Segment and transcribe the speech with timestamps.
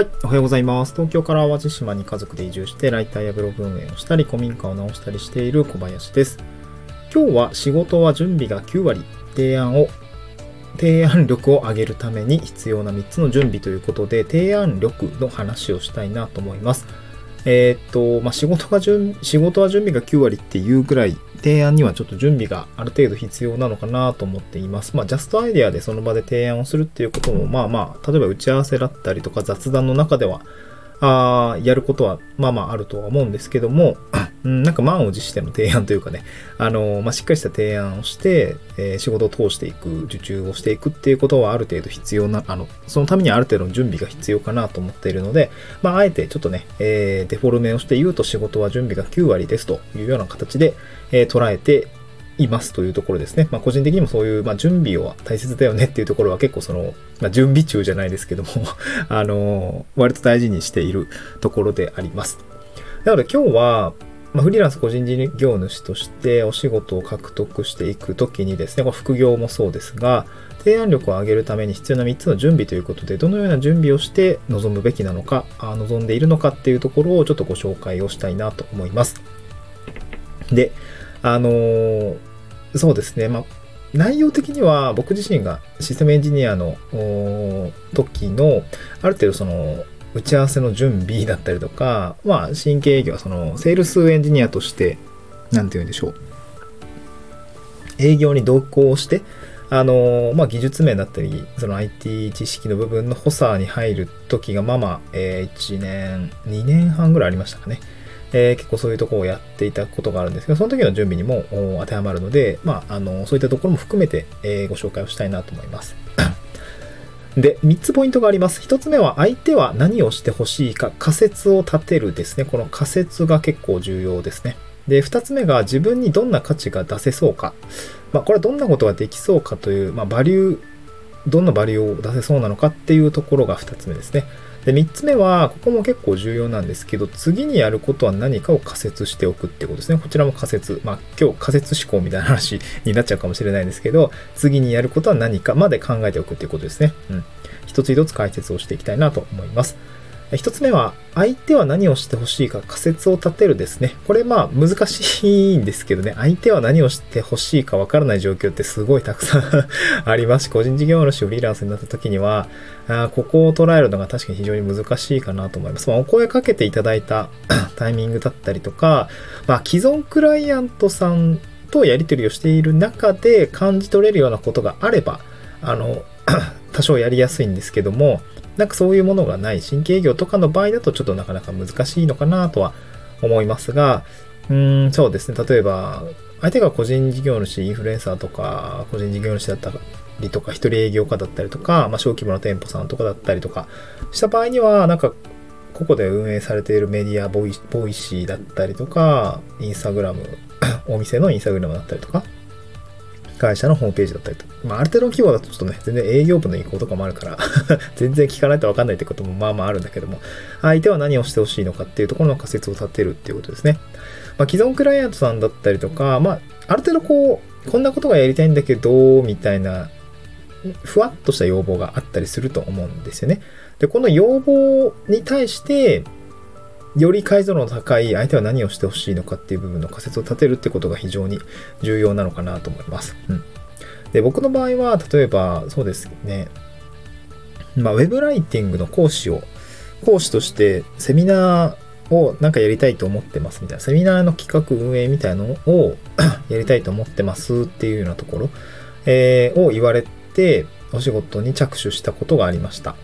[0.00, 0.94] はい、おはようございます。
[0.94, 6.38] 東京から淡路島に家族で移住して、ライターやブログ運営をしたり、古民家を直したりしている小林です。
[7.14, 9.02] 今日は仕事は準備が9割、
[9.36, 9.88] 提案を、
[10.78, 16.86] 提案力を上げるために必要な3つの準備ということで、提案力の話をしたいなと思います。
[17.44, 24.96] えーっと、まあ、仕事が準、仕事は準備が9割っていうぐらい、提案にはちょっと準備がある程度必要なのかなと思っています。
[24.96, 30.42] まあ、ジャストアイデアでその場で提案をするっていうことも、まあまあ、例えば打ち合わせだったりとか雑談の中では、
[31.00, 33.96] あーやることはまあまああるとは思うんですけども、
[34.44, 36.24] うん、なんか満を持しての提案というかね、
[36.58, 45.50] あのまあ、しっかりした提案をして、えー仕事を通していく、受注をしていくっていうことはある程度必要な、あの、そのためにある程度の準備が必要かなと思っているので、
[45.82, 50.74] まあ、あえてちょっとね、えーデフォルメをして言うと仕事は準備が9割ですというような形で、
[51.12, 51.88] えー捉えて
[52.42, 53.48] いますというところですね。
[53.50, 58.48] まあ、個人的にもそういう、まあ、準備は大切だよねっていうところは結構その、まあ、準備中じゃないですけども、
[59.08, 61.08] あの割と大事にしている
[61.40, 62.38] ところであります。
[63.04, 63.92] なので今日は、
[64.32, 70.26] まあ、フリーランス個人事業主としてお仕事を獲得していくときにですね、これ副業もそうですが、
[70.58, 79.20] 提案力を上げるために必要な3つの準備ということで、どのような準備をして臨むべきなのか、あ望んでいるのかっていうところをちょっとご紹介をしたいなと思います。
[80.52, 80.72] で、
[81.22, 82.30] あのー
[82.74, 83.44] そうですね、まあ、
[83.92, 86.76] 内容的には僕自身がシステムエンジニアの
[87.94, 88.62] 時の
[89.02, 94.98] ある程度その打ち合わせの準備だったりとか、まあ、新規営業はそのセールスエンジニアとして、
[95.52, 96.14] なんて言うんでしょう。
[97.98, 99.22] 営業に同行して、
[99.72, 107.80] あのまあ、技術面だったり、その IT 知識の部分の補佐に入る時が、まあまあ、えー1年、2年半ぐらいありましたかね。
[108.32, 115.94] えー結構そういうとこをやっていたことがあるんですけど、その時の準備にも当てはまるので、まあ、あの、そういったところも含めて、えーご紹介をしたいなと思います。
[117.36, 118.60] で、3つポイントがあります。
[118.60, 122.44] 1つ目は、相手は何をしてほしいか、仮説を立てるですね。
[122.44, 124.56] この仮説が結構重要ですね。
[124.88, 127.54] で、2つ目が、自分にどんな価値が出せそうか。
[128.12, 130.58] まあ、これはどんなことができそうかという、まあ、バリュー、
[131.28, 134.24] どんなバリューを出せそうなのかっていうところが2つ目ですね。
[134.64, 139.98] で、3つ目は、ここも結構重要なんですけど、次にやることは何かを仮説しておくってことですね。
[139.98, 140.80] こちらも仮説。
[140.84, 146.92] まあ、今日仮説思考みたいな話になっちゃうかもしれないんですけど、次にやることは何かまで考えておくっていうことですね。
[147.10, 147.24] うん。
[147.66, 149.76] 一つ一つ解説をしていきたいなと思います。
[150.36, 153.96] 一つ目は、相手は何をしてほしいか仮説を立てるですね。
[154.06, 159.42] これまあ難しいんですけどね、相手は何をしてほしいかわからない状況ってすごいたくさん
[160.04, 162.48] ありますし、個人事業主フリーランスになった時には、
[162.86, 165.90] あここを捉えるのが確かに非常に難しいかなと思います。
[165.90, 167.28] まあ、お声かけていただいた
[167.76, 169.08] タイミングだったりとか、
[169.46, 175.20] まあ、既存クライアントさんとやり取りをしている中で感じ取れるようなことがあれば、
[175.62, 176.04] あの、
[176.72, 178.20] 多少やりやすいんですけども、
[178.56, 182.72] なんかそういうものがない新規営業とかの場合だとちょっとなかなか難しいのかなとは
[183.22, 184.04] 思いますが、
[184.48, 185.38] うーん、そうですね。
[185.48, 186.04] 例えば、
[186.40, 189.72] 相手が個人事業主、インフルエンサーとか、個人事業主だった
[190.20, 193.68] りとか、一人営業家だったりとか、まあ、小規模な店舗さんとかだったりとか
[194.12, 195.12] した場合には、なんか、
[195.74, 200.26] ここで運営されているメディアボイ、 Voicy だったりとか、インスタグラム、
[200.88, 202.22] お店のインスタグラムだったりとか、
[203.40, 207.38] 会社のホームページだったりと、まあ、ある程度の規模だとちょっとね、全然営業部の意向とかもあるから、
[207.96, 210.20] 全然聞かないと分かんないってこともまあまああるんだけども、
[210.60, 213.78] 相手は何をしてほしいのかっていうところの仮説を立てるっていうことですね。
[214.36, 219.88] まあ、既存クライアントさんだったりとか、まあ、ある程度こう、こんなことがやりたいんだけど、みたいな、
[220.82, 223.40] ふわっとした要望があったりすると思うんですよね。
[223.78, 226.04] で、この要望に対して、
[226.96, 231.38] より解像度の高い相手は何をしてほしいのかっていう部分の仮説を立てるってことが非常に
[231.82, 233.16] 重要なのかなと思います。
[233.28, 233.44] うん。
[234.12, 236.48] で、僕の場合は、例えば、そうですね、
[237.76, 239.42] まあ、ウェブライティングの講師を、
[240.04, 245.96] 講師としてセミナーをなんかやりたいと思ってますみたいな、セミナーの企画運営みたいなのを
[246.48, 248.50] やりたいと思ってますっていうようなところ、
[249.06, 252.96] えーを言われて、お仕事に着手したことがありました。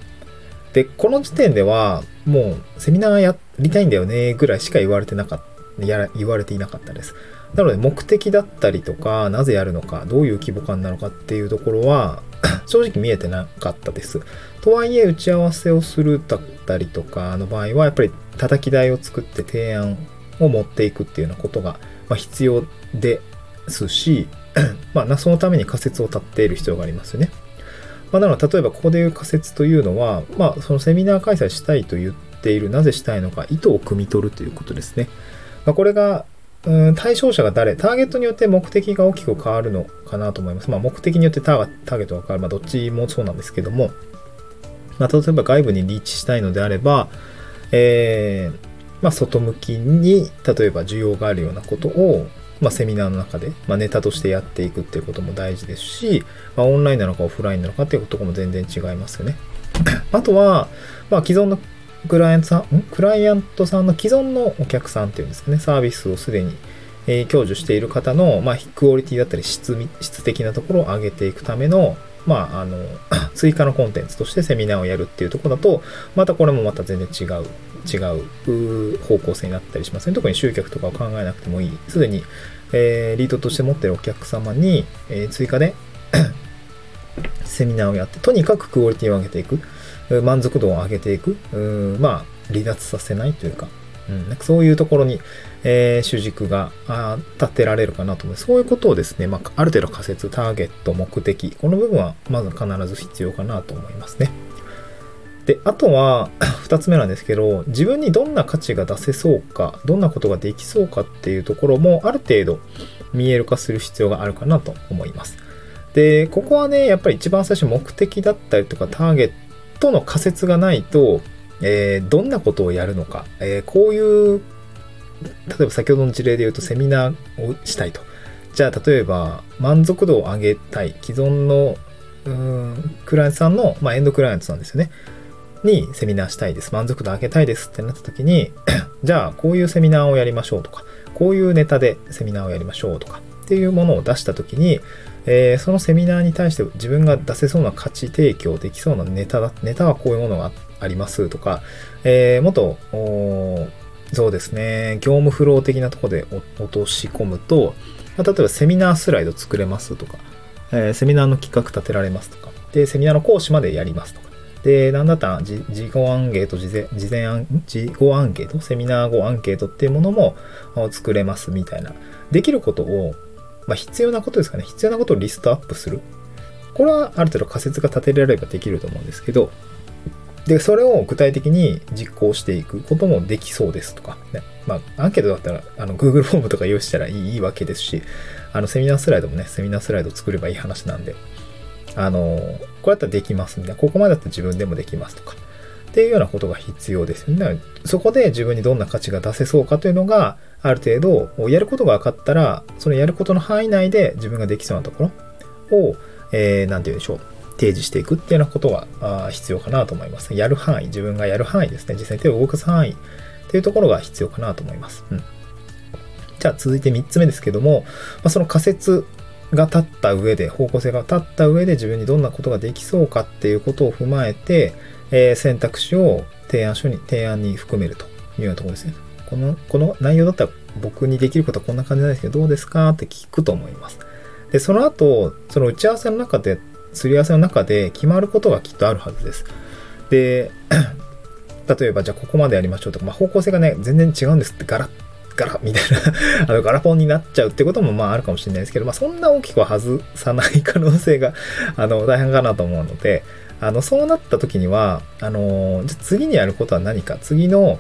[0.76, 5.40] で、この時点では、もう、セミナーやりたいんだよね、ぐらいしか言われてなかっ
[5.80, 7.14] た、や言われていなかったです。
[7.54, 12.22] なので、目的だったりとか、なぜやるのか、どういう規模感なのかっていうところは、
[12.68, 14.20] 正直見えてなかったです。
[14.60, 19.96] とはいえ、打ち合わせをするだったりとかの場合は、やっぱり叩き台を作って提案
[20.40, 21.80] を持っていくっていうようなことが、
[22.10, 23.22] ま、必要で
[23.68, 24.28] すし、
[24.92, 27.30] まあ、そのために仮説を立っている必要がありますよね。
[28.12, 35.08] まあ、なので、例えばここでいう仮説というのは、まあ、そのセミナー開催したいと言っている、なぜしたいのか、意図を汲み取るということですね。
[35.64, 36.24] まあ、これが、
[36.64, 40.70] うん対象者が誰、ターゲットによって目的が大きく変わるのかなと思います。
[40.70, 43.90] まあ、目的によってターターゲットが変わる、まあ、どっちもそうなんですけども、
[44.98, 47.08] まあ、例えば外部にリーチしたいのであれば、
[47.72, 48.56] えー、
[49.02, 52.26] まあ、外向きに、例えば需要があるようなことを、
[52.60, 56.24] まあ、セミナーの中で、まあ、ネタとしてやっていくっていうことも大事ですし、
[56.56, 59.36] まあ、オンラインなのかオフラインなのかっていうとこも全然違いますよね。
[60.12, 60.68] あとは、
[61.10, 61.58] まあ、既存の
[62.08, 66.56] クライアントさん、クライアントさんの既存のお客さんっていうんですかね、サービスをすでに、
[67.06, 72.78] えー、享受している方の、まあ、クオリティだったり質、質的なところを上げていくための、まあ、あの、
[73.34, 75.82] 追加のコンテンツとしてセミナーをやるっていうとこだと、
[76.14, 77.46] またこれもまた全然違う、
[77.86, 80.14] 違う方向性になったりしますね。
[80.14, 81.78] 特に集客とかを考えなくてもいい。
[81.88, 82.22] すでに、
[82.72, 85.74] えー、リードとして持ってるお客様に、えー、追加で
[87.44, 89.60] セミナーをやって、とにかくクオリティを上げていく。
[90.22, 91.36] 満足度を上げていく。
[92.00, 93.68] まあ、離脱させないというか、
[94.08, 95.20] うん、なんかそういうところに、
[95.64, 96.70] えー、主軸が
[97.40, 98.36] 立てられるかなと思う。
[98.36, 104.30] そういうことをですね、まあ、ある程度仮説、ターゲット、目的、この部分はまず必ず必要かなと思いますね。
[105.46, 106.30] で、あとは、
[106.62, 112.58] 二つ目なんですけど、自分にどんな価値が出せそうか、どんなことができそうかっていうところも、ある程度
[113.12, 115.38] 見える化する必要があるかなと思います。
[115.94, 119.30] で、ここはね、やっぱり一番最初目的だったりとか、ターゲッ
[119.78, 121.20] トの仮説がないと、
[121.62, 124.40] えー、どんなことをやるのか、えー、こういう
[125.22, 128.00] 例えば先ほどの事例で言うとセミナーをしたいと。
[128.54, 131.76] じゃあ例えば満足度を上げたい既存の
[132.24, 134.90] うーんクライアントさんの、まあ、エンドクライアントさんですよね。
[135.66, 136.72] にセミナーしたいです。
[136.72, 138.52] 満足度上げたいですってなった時に
[139.04, 140.84] じゃあこういうセミナーをやりましょうとか、
[141.14, 144.80] こういうネタでセミナーをやりましょうとかっていうものを出した時に、
[145.26, 151.62] えー、そのセミナーに対して自分が出せそうな価値提供できそうなネタだ、ネタはこういうものがありますとか、
[152.04, 152.78] えー、もっと、
[154.12, 156.26] そうですね、業務フロー的なとこで
[156.58, 157.74] 落とし込むと、
[158.16, 160.18] ま、例えばセミナースライド作れますとか、
[160.72, 164.25] えー、セミナーの企画立てられますとか、で、セミナーの講師までやりますとか、
[164.66, 170.34] で、なんだったら、自己アンケート、事前、事前アン、自己アンケート、セミナー後アンケートっていうものも
[170.90, 171.92] 作れますみたいな。
[172.32, 173.14] できることを、
[173.68, 174.64] まあ、必要なことですかね。
[174.64, 176.00] 必要なことをリストアップする。
[176.74, 179.52] これはある程度仮説が立てられればできると思うんですけど、
[180.48, 184.42] で、それを具体的に実行していくこともできそうですとか、ね。
[184.66, 188.02] まあ、アンケートだったら、あの、Google フォームとか用意したらいいいいわけですし、
[188.52, 191.14] あの、セミナースライドもね、セミナースライド作ればいい話なんで、
[191.96, 192.38] あの、
[192.82, 195.34] これだったらできますみたいな、ここまでだったら自分でもできますとか、
[195.90, 197.58] っていうようなことが必要ですよね。
[197.84, 205.10] そこで自分にどんな価値が出せそうかというのが、ある程度、やることが分かったら、そのやることの範囲内で自分ができそうなとこ
[205.70, 205.96] ろを、
[206.32, 207.20] えー、なんて言うんでしょう。
[207.56, 210.34] 提示していくっていうようなことが必要かなと思います。
[210.34, 211.94] やる範囲、自分がやる範囲ですね。
[211.94, 212.96] 実際に手を動かす範囲っ
[213.50, 215.04] ていうところが必要かなと思います。
[215.10, 215.22] うん。
[216.38, 217.84] じゃあ続いて3つ目ですけども、
[218.16, 219.06] まあ、その仮説
[219.52, 224.72] が立った上で、方向性が立った上で自分にどんなことができそうかっていうことを踏まえて、
[225.10, 228.06] えー、選択肢を提案書に、提案に含めると
[228.38, 228.94] いうようなところですね。
[229.26, 230.50] この、この内容だったら
[230.80, 233.98] 僕にできることはこんな感じなんですけど、どうですかって聞くと思います。
[234.50, 236.58] で、その後、その打ち合わせの中で、
[236.92, 239.44] すり合わせの中で決まることがきっとあるはずです。
[240.10, 240.50] で、
[241.78, 244.90] 例えば、じゃあここまでやりましょうとか、まあ、方向性がね、全然違うんですってガラッ、
[245.36, 245.98] ガラみたいな。
[246.48, 251.34] あの、ガラポンになっちゃうってこともまああるかもしれないですけど、まあそんな大きくは外さない可能性が
[251.76, 253.22] あの、大変かなと思うので、
[253.60, 257.78] あの、そうなった時には、あの、じゃ次にやることは何か、次の、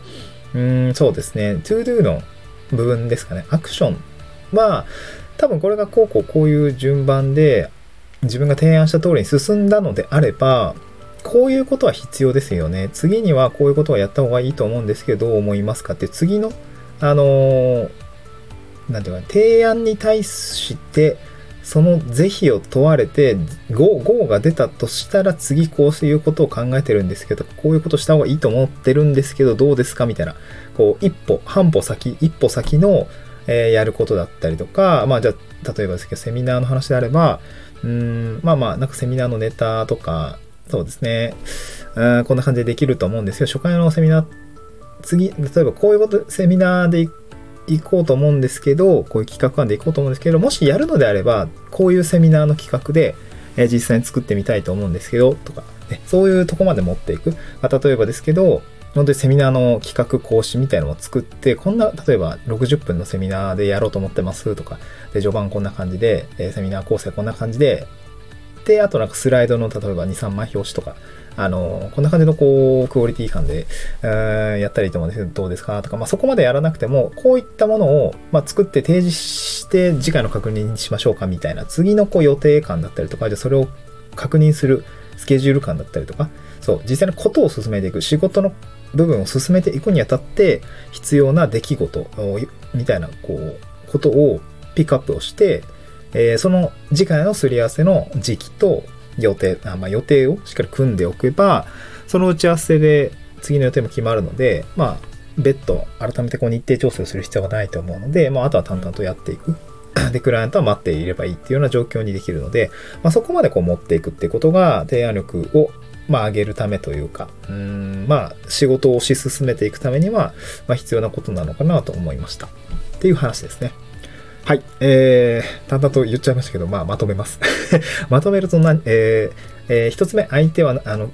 [0.54, 2.22] うん、そうですね、to do の
[2.70, 3.96] 部分ですかね、アクション
[4.52, 4.86] は、
[5.36, 7.68] 多分これがこうこうこういう順番で
[8.22, 10.74] 自分が提案した通りに進んだのであれば、
[11.22, 12.88] こういうことは必要ですよね。
[12.92, 16.08] 次にはこういうことはやった方がいいと思うんですけど、どう思いますかって。
[16.08, 16.52] 次の、
[17.00, 17.90] あのー、
[18.90, 21.16] なんていうか、提案に対して、
[21.62, 23.36] その是非を問われて、
[23.70, 30.36] 5、5が出たとしたら次こういうことを考えてるんですけど、こういうことした方がいいと思ってるんですけど、どうですかみたいな、
[30.76, 33.08] こう、一歩、半歩先、一歩先の、
[33.48, 37.40] えー、やることだったりとか、まあじゃあ、例えばですけど、セミナーの話であれば、
[37.82, 40.38] うん、まあまあ、なんかセミナーのネタとか、
[40.68, 41.34] そうですね、
[41.96, 44.26] うん、こんな感じでできると思うんですけど、初回のセミナー、
[45.02, 47.08] 次、例えばこういうこと、セミナーで
[47.66, 53.14] 行こうと思うんですけど、こういう企画案で行こうと思うんですけど、もしやるのであれば、こういうセミナーの企画で、
[53.56, 57.30] え、実際に作ってみたいと思うんですけど、とか、ね、そういうとこまで持っていく。
[57.62, 58.62] まあ、例えばですけど、
[58.94, 64.78] 本当にセミナーの企画講師みたいなのを作って、こんな、例えば60分のセミナーでやろうと思ってますとか、
[65.12, 67.86] で、序盤こんな感じで、えセミナー構成こんな感じで、
[68.64, 70.96] で、あとなんかスライドの例えば2、3枚表紙とか、
[71.36, 73.66] あの、こんな感じのこう、クオリティ感で、
[74.02, 83.68] えー、やったらいいと思うんですど、うですかとか、まあ、そこまでやらなくても、こういったものを、まあ、作って提示して次回の確認しましょうかみたいな、次のこう予定感だったりとか、じゃそれを
[84.14, 84.84] 確認する
[85.16, 86.28] スケジュール感だったりとか、
[86.60, 88.52] そう、実際のことを進めていく、仕事の
[88.94, 90.62] 部分を進めていくにあたって
[90.92, 92.06] 必要な出来事
[92.74, 93.56] みたいな、こう、
[93.90, 94.40] ことを
[94.74, 95.62] ピックアップをして、
[96.12, 98.84] えー、その次回のすり合わせの時期と
[99.18, 101.66] 予定、あまあ、予定をしっかり組んでおけば、
[102.06, 105.06] その打ち合わせで次の予定も決まるので、まあ、
[105.38, 109.56] 別途改めてこう日程調整をする必要がないと思うので、まあ、あとは淡々とやっていく。
[110.12, 112.70] で、クライアントは待っていればいいっていうような状況にできるので、
[113.02, 115.70] まあ、そこまでこう持っていくっていうことが提案力を
[116.08, 120.34] まあ、上げるためというか、うん、まあ、仕事を推し進めていくためには、
[120.68, 122.46] まあ、必要なことなのかなと思いました。
[122.46, 122.50] っ
[123.00, 123.72] ていう話ですね。
[124.46, 124.62] はい。
[124.78, 127.40] えー、淡々と言っちゃいましたけど、まあ、まとめます。
[128.08, 129.34] まとめるとな、えー、
[129.68, 131.10] えー、一つ目、相手は、あの、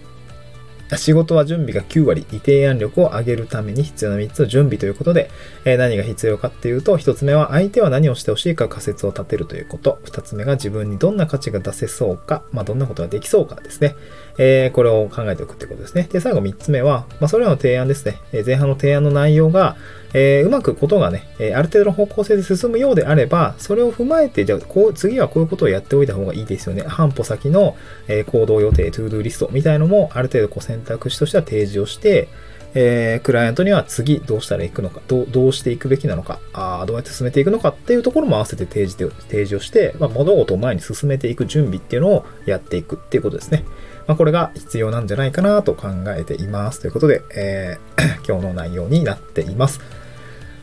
[0.99, 5.31] 仕事は準備が9割、提案力を上げるために必要な3つの準備ということで、
[5.65, 9.99] えー、何が必要かっていうと、1つ目は相手は何をしてほしいか仮説を立てるということ。
[10.05, 13.97] 2つ目が自分にどんな価値が出せそうか、まあ、どんなことができそうかですね。
[14.39, 16.09] えー、これを考えておくってことですね。
[16.11, 18.19] で、最後3つ目は、まあ、それらの提案ですね。
[18.33, 19.77] えー、前半の提案の内容が、
[20.15, 26.83] えー、うまくことがね、えある程度の方向性で進むようであれば、それを踏まえて、じゃあ、こう、次はこういうことをやっておいた方がいいですよね。
[26.83, 27.77] 半歩先の、
[28.09, 32.29] え行動予定、 To Do リストみたいのも、ある程度こう選択肢としては提示をして、
[32.75, 43.65] えー、クライアントには次どうしたらいくのか、どうしていくべきなのか、あどうやって進めていくのかっていうところも合わせて提示で提示をして、まあ、物事を前に進めていく準備っていうのをやっていくっていうことですね。
[44.07, 46.81] まあ、これが必要なんじゃないかなと考えています。
[46.81, 49.81] ということで、えー、 今日の内容になっています。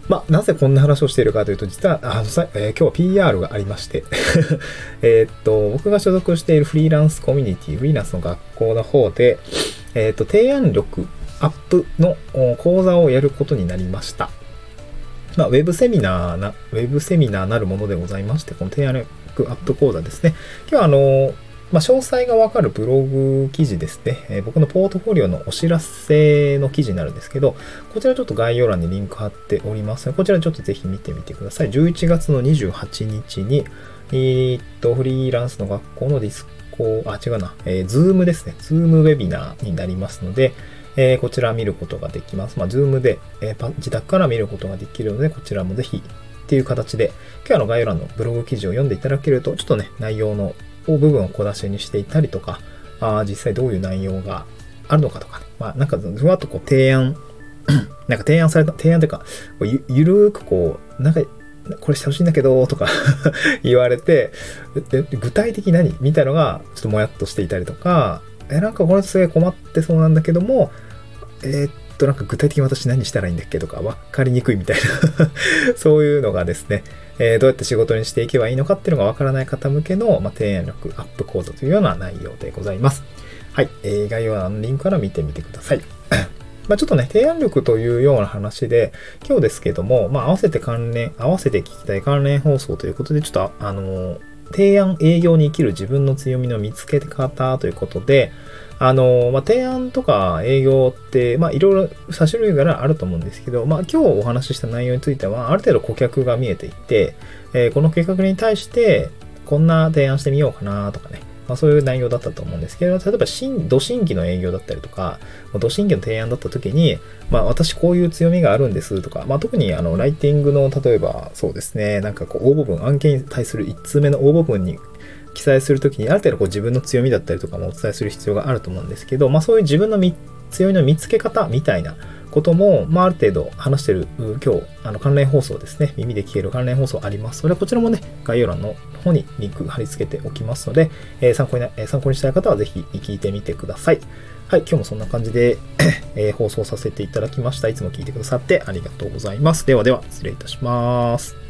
[0.08, 4.04] まあ、なぜこんな話をしているかというと、実は、あのさ、えー、今日は PR がありまして
[5.04, 9.38] えっと、僕が所属しているフリーランスコミュニティ、フリーランスの学校の方で、
[9.94, 11.08] えっ、と、提案力
[11.40, 12.18] アップの
[12.58, 14.30] 講座をやることになりました。
[15.38, 20.34] まあ、ウェブセミナーな、ウェブセミナーなるものでございまして、この提案力アップ講座ですね。
[20.70, 21.34] 今日はあの、
[21.72, 27.56] まあ、詳細がわかるブログ記事ですね、えー、僕のポートフォリオのお知らせの記事になるんですけど、
[27.94, 31.70] こちらちょっと概要欄にリンク貼っております、こちらちょっとぜひ見てみてください。
[31.70, 33.66] 11月の28日に、
[34.12, 38.56] えー、っと、フリーランスの学校のディスコ、あ、違うな、えー、 Zoom ですね。
[38.60, 40.54] Zoom ウェビナーになりますので、
[40.96, 42.58] えー、こちら見ることができます。
[42.58, 47.12] まあ、ズームで、えー、自宅から見ることができるので、こちらもぜひっていう形で、
[47.48, 52.60] 今日の概要欄のブログ記事を読んでいただけると、ちょっとね、内容の部分を小出しにしていたりとか、
[53.00, 54.46] あ実際どういう内容が
[54.88, 55.40] あるのかとか。
[55.40, 57.16] ね、まあ、なんかふわっとこう提案、
[58.08, 59.24] なんか提案された、提案というか、
[59.62, 61.22] ゆゆるーくこう、なんか、
[61.82, 62.88] これしてほしいんだけど、とか
[63.62, 64.32] 言われて、
[65.20, 65.96] 具体的に何？
[66.02, 70.72] みたいのが、ちょっともやっとしていたりとか、え、なんかこれすごい困ってそうなんだけども、
[71.44, 74.78] えー、っと、なんか具体的に私何したらいいんだっけとか分かりにくいみたい
[75.20, 75.30] な。
[75.78, 76.84] そういうのがですね、
[77.20, 83.04] えー、どうやって仕事にしていけばいいのかっていうのが分からない方向けの、まあ、提案力アップ講座というような内容でございます。
[83.52, 83.70] はい。
[83.84, 85.82] えー、概要欄のリンクから見てみてください。
[86.70, 88.94] まあちょっとね、提案力というような話で、
[89.28, 94.20] 今日ですけども、まあ合わせて関連、合わせて聞きたい関連放送ということで、ちょっとあのー、
[94.52, 98.32] 提案営業に生きる自分の強みの見つけ方ということで、
[98.80, 107.16] あの、まあ、提案とか営業って、まあ、いろいろ差し類があると思うんですけど、まあ、今日お話しした内容については、ある程度顧客が見えていて、
[107.54, 109.10] えー、この計画に対して、
[109.46, 111.20] こんな提案してみようかなとかね、
[111.50, 115.20] まあ、そういう内容だったと思うんですけど、例えば新、土新規の営業だったりとか、
[115.60, 117.00] 土新規の提案だった時に、
[117.32, 124.78] まあ、私こういう強みがあるんですとか、まあ、特にあの、ライティングの、例えばそうですね、なんかこう、応募文、案件に対する1通目の応募文に
[125.34, 130.00] 記載するときに、ある程度こう自分の強みだったりとかもお伝えする必要があると思うんですけど、まあそういう自分の
[130.52, 131.96] 強みの見つけ方みたいな
[132.32, 137.42] ことも、まあある程度話してる今日、あの関連放送ですね、耳で聞ける関連放送あります。
[137.42, 144.00] それはこちらもね、概要欄の方にリンク貼り付けておきますので、えー、参考に、え、参考にしたい方はぜひ聞いてみてください。
[144.48, 145.58] はい、今日もそんな感じで
[146.16, 147.68] えー、放送させていただきました。
[147.68, 149.66] いつも聞いてくださってありがとうございます。
[149.66, 151.49] ではでは、失礼いたします。